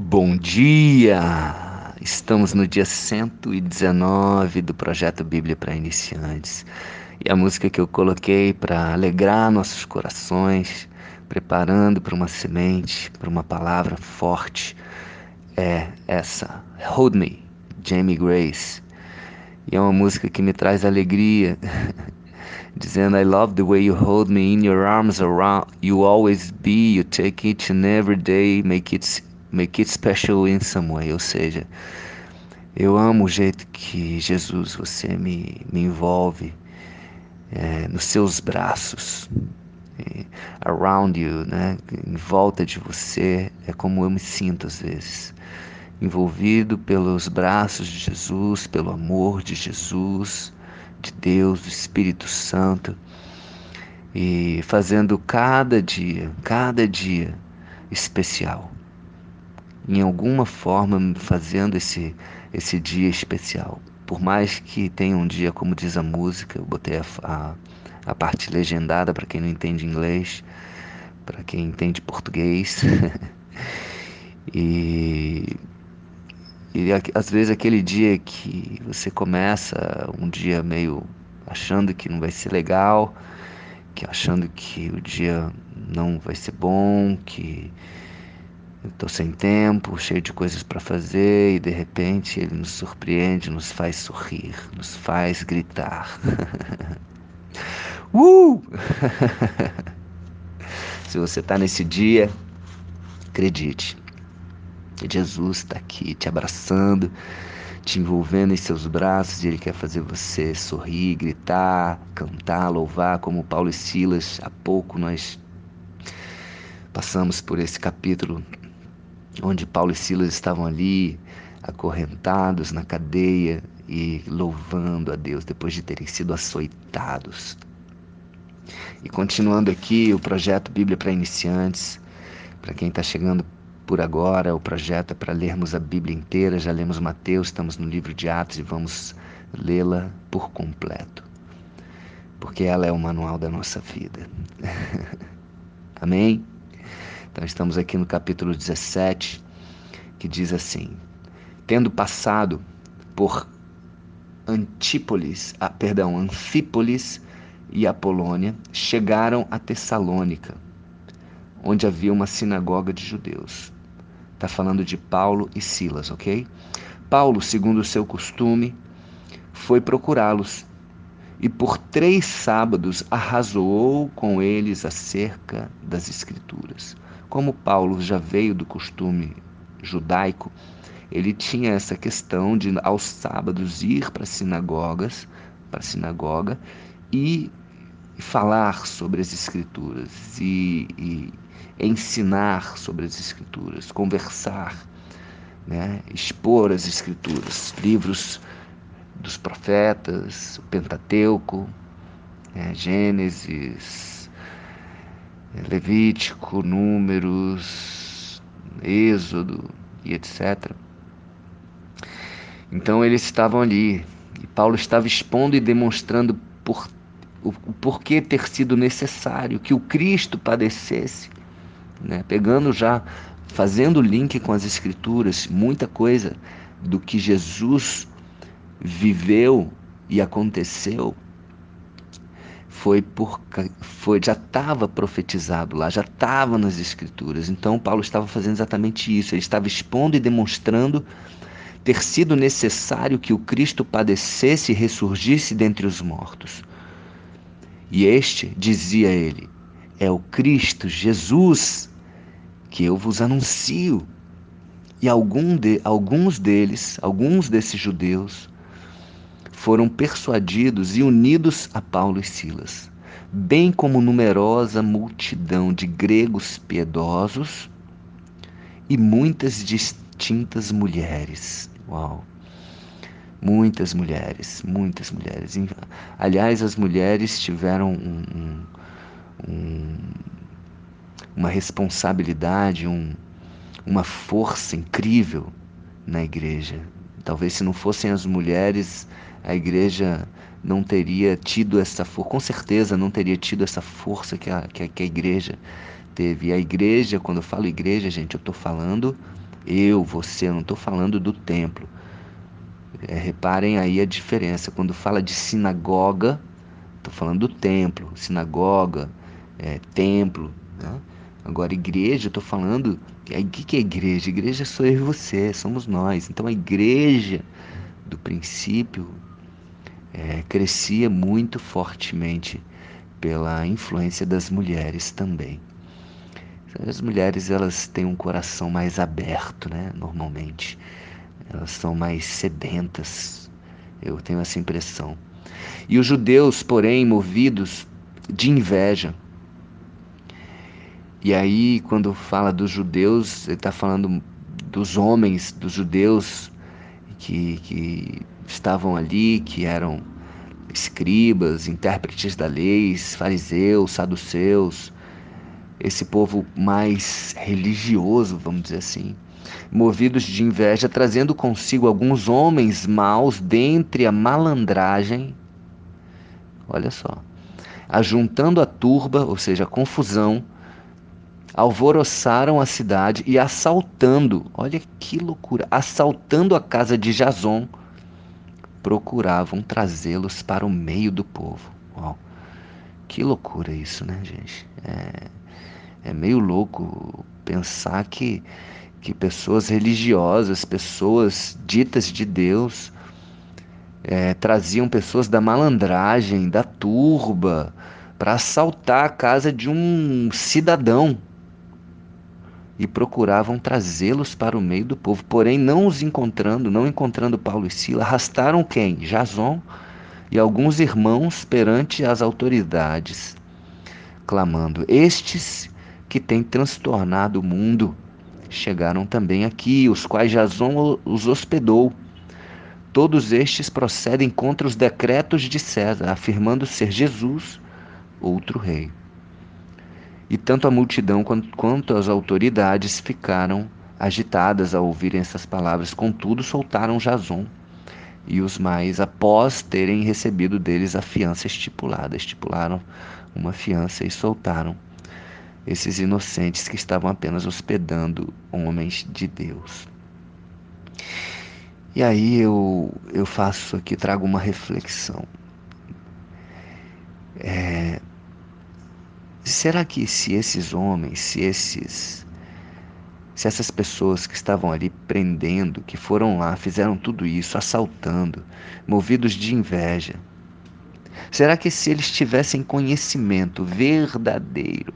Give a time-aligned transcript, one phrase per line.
[0.00, 1.20] Bom dia!
[2.00, 6.64] Estamos no dia 119 do projeto Bíblia para Iniciantes.
[7.22, 10.88] E a música que eu coloquei para alegrar nossos corações,
[11.28, 14.76] preparando para uma semente, para uma palavra forte,
[15.56, 17.42] é essa: Hold Me,
[17.84, 18.80] Jamie Grace.
[19.70, 21.58] E é uma música que me traz alegria,
[22.76, 25.66] dizendo: I love the way you hold me in your arms around.
[25.82, 29.04] You always be, you take each and every day, make it
[29.50, 31.66] make it special in some way, ou seja,
[32.76, 36.54] eu amo o jeito que Jesus, você me, me envolve
[37.50, 39.28] é, nos seus braços,
[40.60, 41.76] around you, né?
[42.06, 45.34] em volta de você, é como eu me sinto às vezes,
[46.00, 50.52] envolvido pelos braços de Jesus, pelo amor de Jesus,
[51.00, 52.96] de Deus, do Espírito Santo,
[54.14, 57.34] e fazendo cada dia, cada dia
[57.90, 58.70] especial
[59.88, 62.14] em alguma forma fazendo esse,
[62.52, 63.80] esse dia especial.
[64.06, 67.54] Por mais que tenha um dia, como diz a música, eu botei a, a,
[68.06, 70.44] a parte legendada para quem não entende inglês,
[71.24, 72.82] para quem entende português.
[74.52, 75.56] e,
[76.74, 81.02] e às vezes aquele dia que você começa um dia meio
[81.46, 83.14] achando que não vai ser legal,
[83.94, 87.72] que achando que o dia não vai ser bom, que
[88.84, 93.72] Estou sem tempo, cheio de coisas para fazer e de repente ele nos surpreende, nos
[93.72, 96.20] faz sorrir, nos faz gritar.
[98.14, 98.62] uh!
[101.08, 102.30] Se você está nesse dia,
[103.28, 103.96] acredite,
[105.10, 107.10] Jesus está aqui te abraçando,
[107.84, 113.42] te envolvendo em seus braços e Ele quer fazer você sorrir, gritar, cantar, louvar, como
[113.42, 114.38] Paulo e Silas.
[114.42, 115.38] Há pouco nós
[116.92, 118.44] passamos por esse capítulo
[119.42, 121.18] onde Paulo e Silas estavam ali,
[121.62, 127.56] acorrentados na cadeia e louvando a Deus depois de terem sido açoitados.
[129.02, 132.00] E continuando aqui, o projeto Bíblia para Iniciantes,
[132.60, 133.44] para quem está chegando
[133.86, 136.58] por agora, o projeto é para lermos a Bíblia inteira.
[136.58, 139.14] Já lemos Mateus, estamos no livro de Atos e vamos
[139.56, 141.24] lê-la por completo,
[142.38, 144.28] porque ela é o manual da nossa vida.
[146.00, 146.44] Amém?
[147.38, 149.40] Então estamos aqui no capítulo 17,
[150.18, 150.90] que diz assim:
[151.68, 152.60] Tendo passado
[153.14, 153.46] por
[154.44, 157.22] Antípolis, ah, perdão, Anfípolis
[157.70, 160.56] e Apolônia, chegaram a Tessalônica,
[161.62, 163.72] onde havia uma sinagoga de judeus.
[164.34, 166.44] Está falando de Paulo e Silas, ok?
[167.08, 168.74] Paulo, segundo o seu costume,
[169.52, 170.66] foi procurá-los
[171.38, 176.96] e por três sábados arrazoou com eles acerca das Escrituras.
[177.28, 179.36] Como Paulo já veio do costume
[179.82, 180.50] judaico,
[181.10, 185.28] ele tinha essa questão de aos sábados ir para sinagogas,
[185.70, 186.58] para sinagoga
[187.12, 187.50] e
[188.18, 191.32] falar sobre as escrituras e, e
[191.78, 194.74] ensinar sobre as escrituras, conversar,
[195.66, 198.40] né, expor as escrituras, livros
[199.16, 201.68] dos profetas, o Pentateuco,
[202.54, 204.27] né, Gênesis,
[205.68, 208.42] Levítico, Números,
[208.82, 209.64] Êxodo
[210.04, 210.72] e etc.
[212.70, 214.04] Então eles estavam ali
[214.42, 216.88] e Paulo estava expondo e demonstrando por,
[217.42, 221.30] o, o porquê ter sido necessário que o Cristo padecesse,
[222.00, 222.24] né?
[222.28, 223.02] pegando já,
[223.46, 226.36] fazendo link com as Escrituras, muita coisa
[226.82, 228.06] do que Jesus
[228.80, 229.72] viveu
[230.08, 231.16] e aconteceu
[232.78, 233.40] foi por
[233.80, 237.48] foi já estava profetizado lá, já estava nas escrituras.
[237.48, 239.34] Então Paulo estava fazendo exatamente isso.
[239.34, 241.04] Ele estava expondo e demonstrando
[241.82, 246.62] ter sido necessário que o Cristo padecesse e ressurgisse dentre os mortos.
[247.90, 249.48] E este, dizia ele,
[249.98, 251.90] é o Cristo Jesus
[252.70, 254.06] que eu vos anuncio.
[255.02, 258.48] E algum de, alguns deles, alguns desses judeus,
[259.58, 262.88] foram persuadidos e unidos a Paulo e Silas,
[263.32, 267.68] bem como numerosa multidão de gregos piedosos
[268.88, 271.68] e muitas distintas mulheres.
[271.88, 272.24] Uau!
[273.42, 275.58] Muitas mulheres, muitas mulheres.
[276.20, 279.96] Aliás, as mulheres tiveram um, um, um,
[281.36, 282.86] uma responsabilidade,
[283.84, 285.52] uma força incrível
[286.06, 286.80] na igreja.
[287.24, 289.06] Talvez se não fossem as mulheres,
[289.48, 290.28] a igreja
[290.62, 294.82] não teria tido essa força, com certeza não teria tido essa força que a, que
[294.82, 295.58] a, que a igreja
[296.14, 296.48] teve.
[296.48, 299.16] E a igreja, quando eu falo igreja, gente, eu estou falando
[299.66, 301.88] Eu, você, não estou falando do templo.
[303.08, 304.70] É, reparem aí a diferença.
[304.70, 306.38] Quando fala de sinagoga,
[306.98, 309.08] estou falando do templo, sinagoga,
[309.58, 310.52] é, templo.
[310.78, 311.00] Né?
[311.42, 313.00] Agora, igreja, estou falando.
[313.30, 314.28] O que, que é igreja?
[314.28, 316.28] Igreja sou eu e você, somos nós.
[316.28, 317.42] Então, a igreja
[318.04, 319.08] do princípio
[320.12, 322.60] é, crescia muito fortemente
[323.20, 325.60] pela influência das mulheres também.
[326.86, 329.90] As mulheres elas têm um coração mais aberto, né?
[329.94, 330.78] Normalmente,
[331.52, 333.50] elas são mais sedentas.
[334.02, 335.16] Eu tenho essa impressão.
[335.88, 337.86] E os judeus, porém, movidos
[338.32, 339.14] de inveja.
[341.24, 344.22] E aí, quando fala dos judeus, ele está falando
[344.70, 346.52] dos homens, dos judeus
[347.18, 350.00] que, que estavam ali, que eram
[350.72, 354.92] escribas, intérpretes da lei, fariseus, saduceus,
[355.78, 359.14] esse povo mais religioso, vamos dizer assim,
[359.70, 365.34] movidos de inveja, trazendo consigo alguns homens maus dentre a malandragem.
[366.68, 367.22] Olha só,
[367.88, 370.42] ajuntando a turba, ou seja, a confusão,
[371.54, 377.66] alvoroçaram a cidade e assaltando, olha que loucura, assaltando a casa de Jason,
[378.88, 381.70] procuravam trazê-los para o meio do povo.
[381.94, 382.18] Uau,
[383.06, 384.66] que loucura isso, né, gente?
[384.82, 385.26] É,
[386.04, 388.42] é meio louco pensar que,
[389.02, 392.90] que pessoas religiosas, pessoas ditas de Deus,
[394.02, 397.74] é, traziam pessoas da malandragem, da turba,
[398.18, 401.18] para assaltar a casa de um cidadão
[402.78, 405.24] e procuravam trazê-los para o meio do povo.
[405.24, 408.94] Porém, não os encontrando, não encontrando Paulo e Sila, arrastaram quem?
[408.96, 409.60] Jason
[410.30, 413.36] e alguns irmãos perante as autoridades,
[414.26, 415.68] clamando: Estes
[416.08, 417.94] que têm transtornado o mundo
[418.50, 421.92] chegaram também aqui, os quais Jason os hospedou.
[422.92, 427.60] Todos estes procedem contra os decretos de César, afirmando ser Jesus
[428.20, 428.90] outro rei.
[430.30, 431.24] E tanto a multidão
[431.56, 437.46] quanto as autoridades ficaram agitadas ao ouvirem essas palavras, contudo soltaram Jason
[438.26, 442.80] e os mais, após terem recebido deles a fiança estipulada, estipularam
[443.34, 444.76] uma fiança e soltaram
[445.66, 449.88] esses inocentes que estavam apenas hospedando homens de Deus.
[451.94, 455.24] E aí eu, eu faço aqui, trago uma reflexão.
[457.40, 458.00] É,
[459.48, 462.26] Será que se esses homens, se esses
[463.34, 468.44] se essas pessoas que estavam ali prendendo, que foram lá, fizeram tudo isso, assaltando,
[468.84, 470.16] movidos de inveja,
[471.30, 474.92] será que se eles tivessem conhecimento verdadeiro,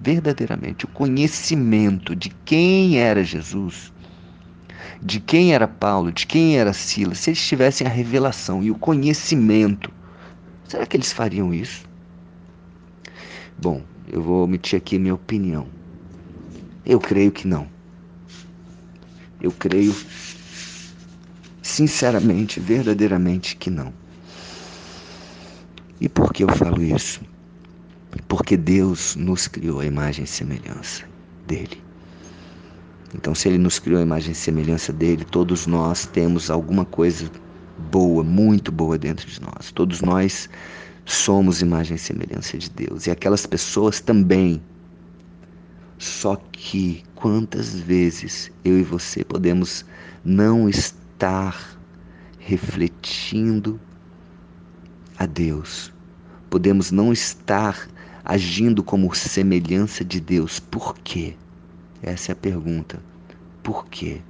[0.00, 3.92] verdadeiramente, o conhecimento de quem era Jesus,
[5.02, 8.78] de quem era Paulo, de quem era Silas, se eles tivessem a revelação e o
[8.78, 9.92] conhecimento,
[10.66, 11.87] será que eles fariam isso?
[13.60, 15.66] Bom, eu vou omitir aqui minha opinião.
[16.86, 17.66] Eu creio que não.
[19.40, 19.94] Eu creio
[21.62, 23.92] sinceramente, verdadeiramente que não.
[26.00, 27.20] E por que eu falo isso?
[28.28, 31.04] Porque Deus nos criou a imagem e semelhança
[31.46, 31.82] dele.
[33.14, 37.30] Então, se ele nos criou a imagem e semelhança dele, todos nós temos alguma coisa
[37.90, 39.72] boa, muito boa dentro de nós.
[39.72, 40.48] Todos nós
[41.08, 43.06] somos imagem e semelhança de Deus.
[43.06, 44.62] E aquelas pessoas também.
[45.96, 49.86] Só que quantas vezes eu e você podemos
[50.22, 51.78] não estar
[52.38, 53.80] refletindo
[55.18, 55.92] a Deus?
[56.50, 57.88] Podemos não estar
[58.22, 60.60] agindo como semelhança de Deus.
[60.60, 61.34] Por quê?
[62.02, 63.02] Essa é a pergunta.
[63.62, 64.20] Por quê?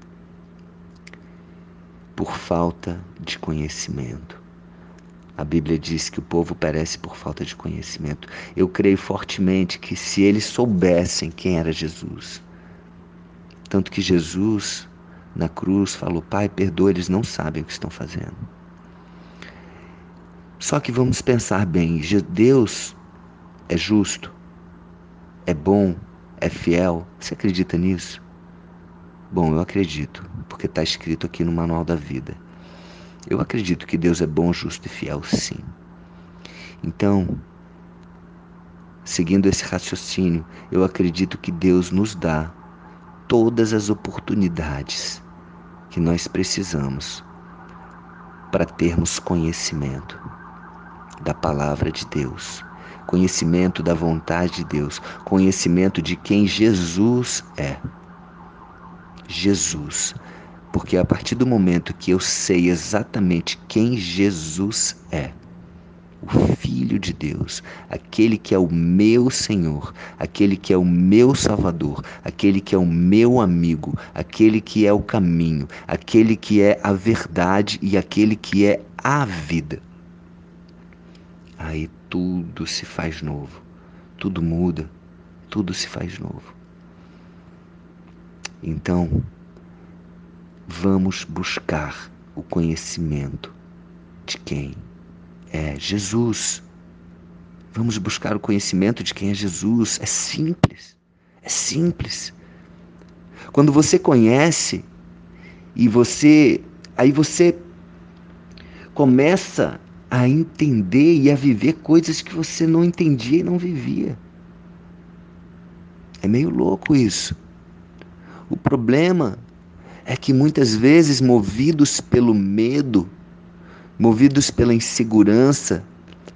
[2.14, 4.37] Por falta de conhecimento.
[5.38, 8.26] A Bíblia diz que o povo perece por falta de conhecimento.
[8.56, 12.42] Eu creio fortemente que se eles soubessem quem era Jesus,
[13.70, 14.88] tanto que Jesus
[15.36, 18.36] na cruz falou: Pai, perdoa, eles não sabem o que estão fazendo.
[20.58, 22.96] Só que vamos pensar bem: Deus
[23.68, 24.34] é justo,
[25.46, 25.94] é bom,
[26.40, 27.06] é fiel.
[27.20, 28.20] Você acredita nisso?
[29.30, 32.47] Bom, eu acredito, porque está escrito aqui no Manual da Vida.
[33.30, 35.58] Eu acredito que Deus é bom, justo e fiel, sim.
[36.82, 37.26] Então,
[39.04, 42.50] seguindo esse raciocínio, eu acredito que Deus nos dá
[43.28, 45.22] todas as oportunidades
[45.90, 47.22] que nós precisamos
[48.50, 50.18] para termos conhecimento
[51.20, 52.64] da palavra de Deus,
[53.06, 57.76] conhecimento da vontade de Deus, conhecimento de quem Jesus é.
[59.28, 60.14] Jesus.
[60.72, 65.32] Porque a partir do momento que eu sei exatamente quem Jesus é,
[66.22, 71.34] o Filho de Deus, aquele que é o meu Senhor, aquele que é o meu
[71.34, 76.78] Salvador, aquele que é o meu amigo, aquele que é o caminho, aquele que é
[76.82, 79.80] a verdade e aquele que é a vida.
[81.56, 83.62] Aí tudo se faz novo,
[84.18, 84.90] tudo muda,
[85.48, 86.54] tudo se faz novo.
[88.62, 89.22] Então,
[90.68, 93.52] vamos buscar o conhecimento
[94.26, 94.74] de quem
[95.50, 96.62] é Jesus.
[97.72, 99.98] Vamos buscar o conhecimento de quem é Jesus.
[100.02, 100.94] É simples.
[101.42, 102.34] É simples.
[103.50, 104.84] Quando você conhece
[105.74, 106.60] e você
[106.96, 107.56] aí você
[108.92, 114.18] começa a entender e a viver coisas que você não entendia e não vivia.
[116.20, 117.36] É meio louco isso.
[118.50, 119.38] O problema
[120.08, 123.06] é que muitas vezes, movidos pelo medo,
[123.98, 125.84] movidos pela insegurança,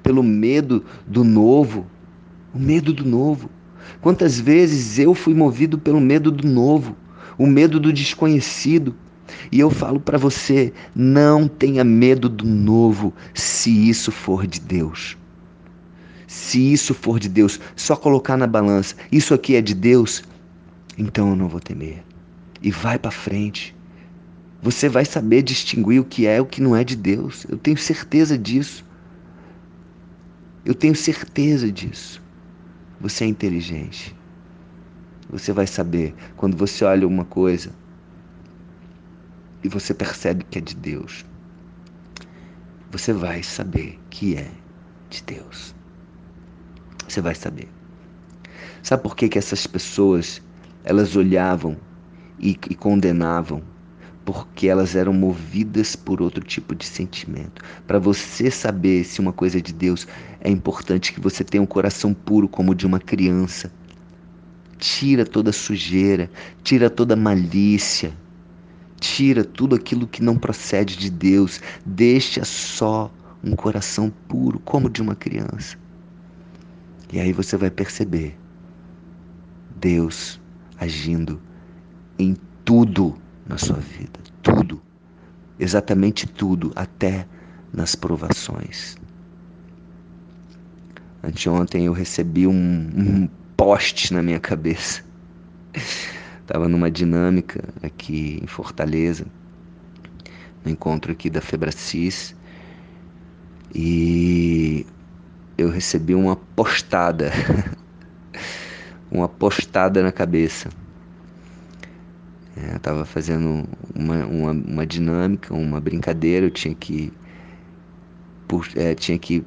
[0.02, 1.86] pelo medo do novo,
[2.54, 3.48] o medo do novo.
[4.02, 6.94] Quantas vezes eu fui movido pelo medo do novo,
[7.38, 8.94] o medo do desconhecido.
[9.50, 15.16] E eu falo para você, não tenha medo do novo, se isso for de Deus.
[16.26, 20.22] Se isso for de Deus, só colocar na balança, isso aqui é de Deus,
[20.98, 22.11] então eu não vou temer.
[22.62, 23.74] E vai para frente.
[24.62, 27.44] Você vai saber distinguir o que é e o que não é de Deus.
[27.48, 28.84] Eu tenho certeza disso.
[30.64, 32.22] Eu tenho certeza disso.
[33.00, 34.16] Você é inteligente.
[35.28, 37.72] Você vai saber quando você olha uma coisa
[39.64, 41.24] e você percebe que é de Deus.
[42.92, 44.50] Você vai saber que é
[45.08, 45.74] de Deus.
[47.08, 47.68] Você vai saber.
[48.82, 50.42] Sabe por que, que essas pessoas
[50.84, 51.76] elas olhavam
[52.42, 53.62] e, e condenavam
[54.24, 57.62] porque elas eram movidas por outro tipo de sentimento.
[57.86, 60.06] Para você saber se uma coisa é de Deus,
[60.40, 63.72] é importante que você tenha um coração puro como o de uma criança.
[64.78, 66.30] Tira toda sujeira,
[66.62, 68.12] tira toda malícia,
[69.00, 74.90] tira tudo aquilo que não procede de Deus, deixa só um coração puro como o
[74.90, 75.76] de uma criança.
[77.12, 78.36] E aí você vai perceber
[79.80, 80.40] Deus
[80.78, 81.40] agindo
[82.22, 84.20] em tudo na sua vida.
[84.42, 84.80] Tudo.
[85.58, 87.26] Exatamente tudo, até
[87.72, 88.96] nas provações.
[91.22, 95.02] Anteontem eu recebi um, um poste na minha cabeça.
[96.42, 99.24] Estava numa dinâmica aqui em Fortaleza,
[100.64, 102.34] no encontro aqui da Febracis,
[103.74, 104.84] e
[105.56, 107.30] eu recebi uma postada,
[109.10, 110.68] uma postada na cabeça.
[112.56, 117.12] É, eu estava fazendo uma, uma, uma, dinâmica, uma brincadeira, eu tinha que,
[118.76, 119.42] é, tinha que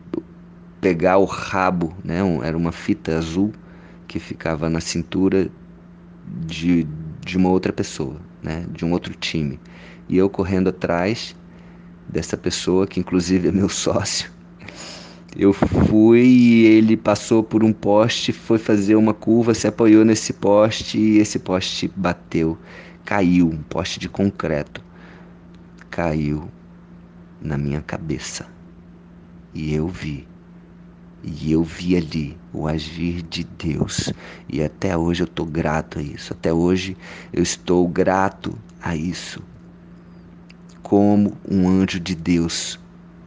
[0.82, 2.24] pegar o rabo, né?
[2.24, 3.54] Um, era uma fita azul
[4.08, 5.50] que ficava na cintura
[6.46, 6.88] de,
[7.22, 8.66] de uma outra pessoa, né?
[8.72, 9.60] de um outro time.
[10.08, 11.36] E eu correndo atrás
[12.08, 14.32] dessa pessoa, que inclusive é meu sócio,
[15.36, 20.32] eu fui e ele passou por um poste, foi fazer uma curva, se apoiou nesse
[20.32, 22.58] poste e esse poste bateu
[23.06, 24.84] caiu, um poste de concreto
[25.92, 26.50] caiu
[27.40, 28.48] na minha cabeça.
[29.54, 30.28] E eu vi.
[31.24, 34.12] E eu vi ali o agir de Deus.
[34.50, 36.34] E até hoje eu estou grato a isso.
[36.34, 36.98] Até hoje
[37.32, 39.42] eu estou grato a isso.
[40.82, 42.80] Como um anjo de Deus.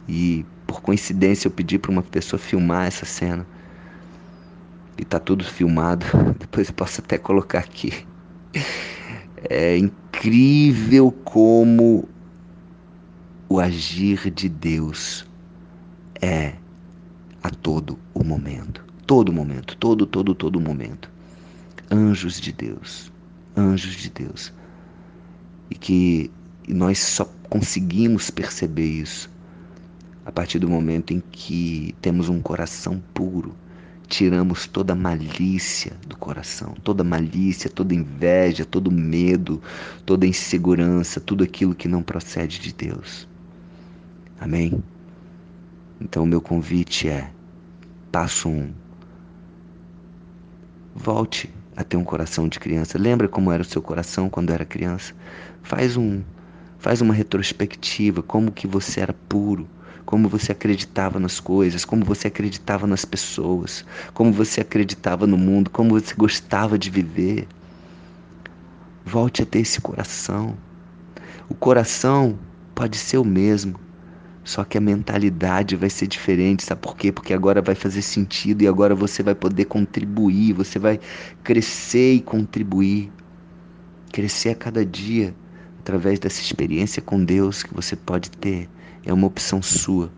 [0.07, 3.47] E por coincidência eu pedi para uma pessoa filmar essa cena.
[4.97, 6.05] E tá tudo filmado.
[6.37, 8.05] Depois eu posso até colocar aqui.
[9.49, 12.07] É incrível como
[13.49, 15.25] o agir de Deus
[16.21, 16.53] é
[17.41, 18.85] a todo o momento.
[19.07, 21.09] Todo momento, todo, todo, todo momento.
[21.89, 23.11] Anjos de Deus,
[23.57, 24.53] anjos de Deus.
[25.71, 26.29] E que
[26.67, 29.31] nós só conseguimos perceber isso
[30.23, 33.55] a partir do momento em que temos um coração puro
[34.09, 39.61] tiramos toda malícia do coração, toda malícia, toda inveja, todo medo,
[40.05, 43.27] toda insegurança, tudo aquilo que não procede de Deus.
[44.41, 44.83] Amém?
[46.01, 47.31] Então, o meu convite é:
[48.11, 48.73] passo um,
[50.95, 52.97] volte a ter um coração de criança.
[52.97, 55.13] Lembra como era o seu coração quando era criança?
[55.61, 56.23] Faz um,
[56.79, 59.69] faz uma retrospectiva, como que você era puro
[60.09, 65.69] como você acreditava nas coisas, como você acreditava nas pessoas, como você acreditava no mundo,
[65.69, 67.47] como você gostava de viver.
[69.05, 70.57] Volte a ter esse coração.
[71.47, 72.39] O coração
[72.73, 73.79] pode ser o mesmo,
[74.43, 77.11] só que a mentalidade vai ser diferente, sabe por quê?
[77.11, 80.99] Porque agora vai fazer sentido e agora você vai poder contribuir, você vai
[81.43, 83.11] crescer e contribuir.
[84.11, 85.35] Crescer a cada dia
[85.81, 88.67] através dessa experiência com Deus que você pode ter.
[89.05, 90.11] É uma opção sua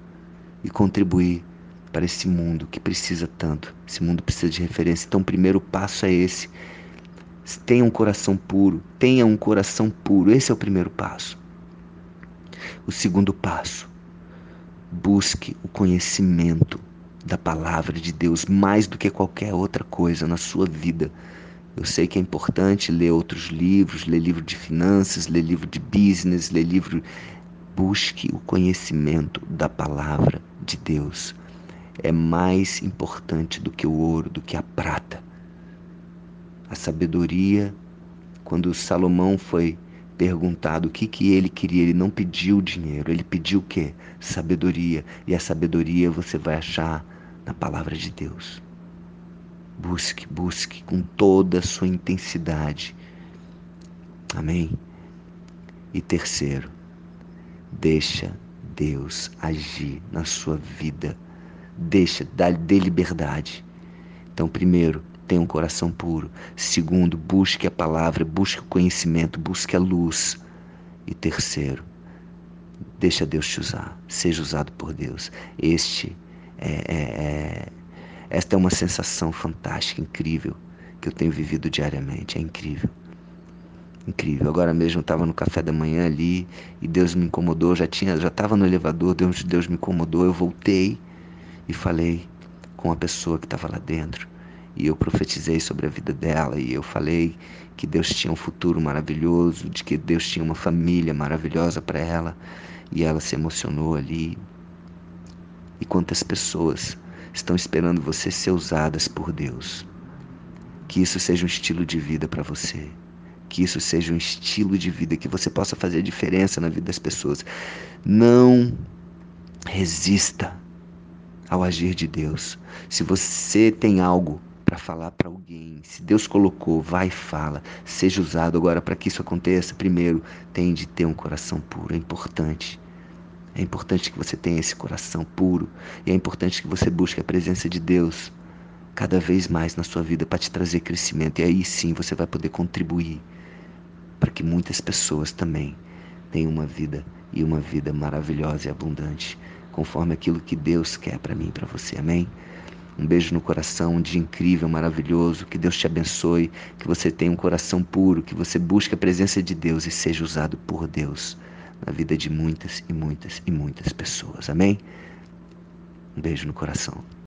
[0.64, 1.44] e contribuir
[1.92, 3.76] para esse mundo que precisa tanto.
[3.88, 5.08] Esse mundo precisa de referência.
[5.08, 6.50] Então, o primeiro passo é esse
[7.66, 10.32] Tenha um coração puro, tenha um coração puro.
[10.32, 11.38] Esse é o primeiro passo.
[12.86, 13.90] O segundo passo,
[14.92, 16.80] busque o conhecimento
[17.26, 21.12] da palavra de Deus mais do que qualquer outra coisa na sua vida.
[21.76, 25.80] Eu sei que é importante ler outros livros, ler livro de finanças, ler livro de
[25.80, 27.02] business, ler livro.
[27.84, 31.34] Busque o conhecimento da palavra de Deus.
[31.98, 35.20] É mais importante do que o ouro, do que a prata
[36.70, 37.74] a sabedoria.
[38.44, 39.80] Quando Salomão foi
[40.16, 43.96] perguntado o que, que ele queria, ele não pediu dinheiro, ele pediu o quê?
[44.20, 45.04] Sabedoria.
[45.26, 47.04] E a sabedoria você vai achar
[47.48, 48.62] na palavra de Deus.
[49.76, 52.96] Busque, busque com toda a sua intensidade.
[54.36, 54.70] Amém?
[55.92, 56.70] E terceiro,
[57.72, 58.38] deixa
[58.76, 61.18] Deus agir na sua vida.
[61.78, 63.64] Deixa, dê liberdade.
[64.34, 66.30] Então, primeiro, tenha um coração puro.
[66.56, 70.38] Segundo, busque a palavra, busque o conhecimento, busque a luz.
[71.08, 71.84] E terceiro,
[73.00, 75.32] deixa Deus te usar, seja usado por Deus.
[75.58, 76.16] Este
[76.58, 77.68] é, é, é,
[78.30, 80.56] esta é uma sensação fantástica, incrível,
[81.00, 82.38] que eu tenho vivido diariamente.
[82.38, 82.90] É incrível.
[84.08, 84.50] Incrível.
[84.50, 86.48] Agora mesmo eu estava no café da manhã ali
[86.82, 87.76] e Deus me incomodou.
[87.76, 89.14] Já tinha, já estava no elevador.
[89.14, 90.26] Deus, Deus me incomodou.
[90.26, 91.00] Eu voltei
[91.68, 92.28] e falei
[92.76, 94.28] com a pessoa que estava lá dentro
[94.76, 97.36] e eu profetizei sobre a vida dela e eu falei
[97.76, 102.38] que Deus tinha um futuro maravilhoso, de que Deus tinha uma família maravilhosa para ela
[102.92, 104.38] e ela se emocionou ali.
[105.80, 106.98] E quantas pessoas
[107.34, 109.86] estão esperando você ser usadas por Deus?
[110.88, 112.90] Que isso seja um estilo de vida para você.
[113.52, 116.86] Que isso seja um estilo de vida que você possa fazer a diferença na vida
[116.86, 117.44] das pessoas.
[118.06, 118.72] Não
[119.68, 120.58] resista
[121.50, 122.58] ao agir de Deus.
[122.88, 125.82] Se você tem algo para falar para alguém.
[125.84, 127.62] Se Deus colocou, vai e fala.
[127.84, 129.76] Seja usado agora para que isso aconteça.
[129.76, 131.94] Primeiro, tem de ter um coração puro.
[131.94, 132.80] É importante.
[133.54, 135.70] É importante que você tenha esse coração puro.
[136.06, 138.32] E é importante que você busque a presença de Deus
[138.96, 141.40] cada vez mais na sua vida para te trazer crescimento.
[141.40, 143.22] E aí sim você vai poder contribuir
[144.22, 145.76] para que muitas pessoas também
[146.32, 147.04] tenham uma vida
[147.34, 149.38] e uma vida maravilhosa e abundante,
[149.72, 151.98] conforme aquilo que Deus quer para mim e para você.
[151.98, 152.28] Amém?
[153.00, 155.48] Um beijo no coração, um dia incrível, maravilhoso.
[155.48, 159.42] Que Deus te abençoe, que você tenha um coração puro, que você busque a presença
[159.42, 161.36] de Deus e seja usado por Deus
[161.84, 164.52] na vida de muitas e muitas e muitas pessoas.
[164.52, 164.78] Amém?
[166.16, 167.04] Um beijo no coração.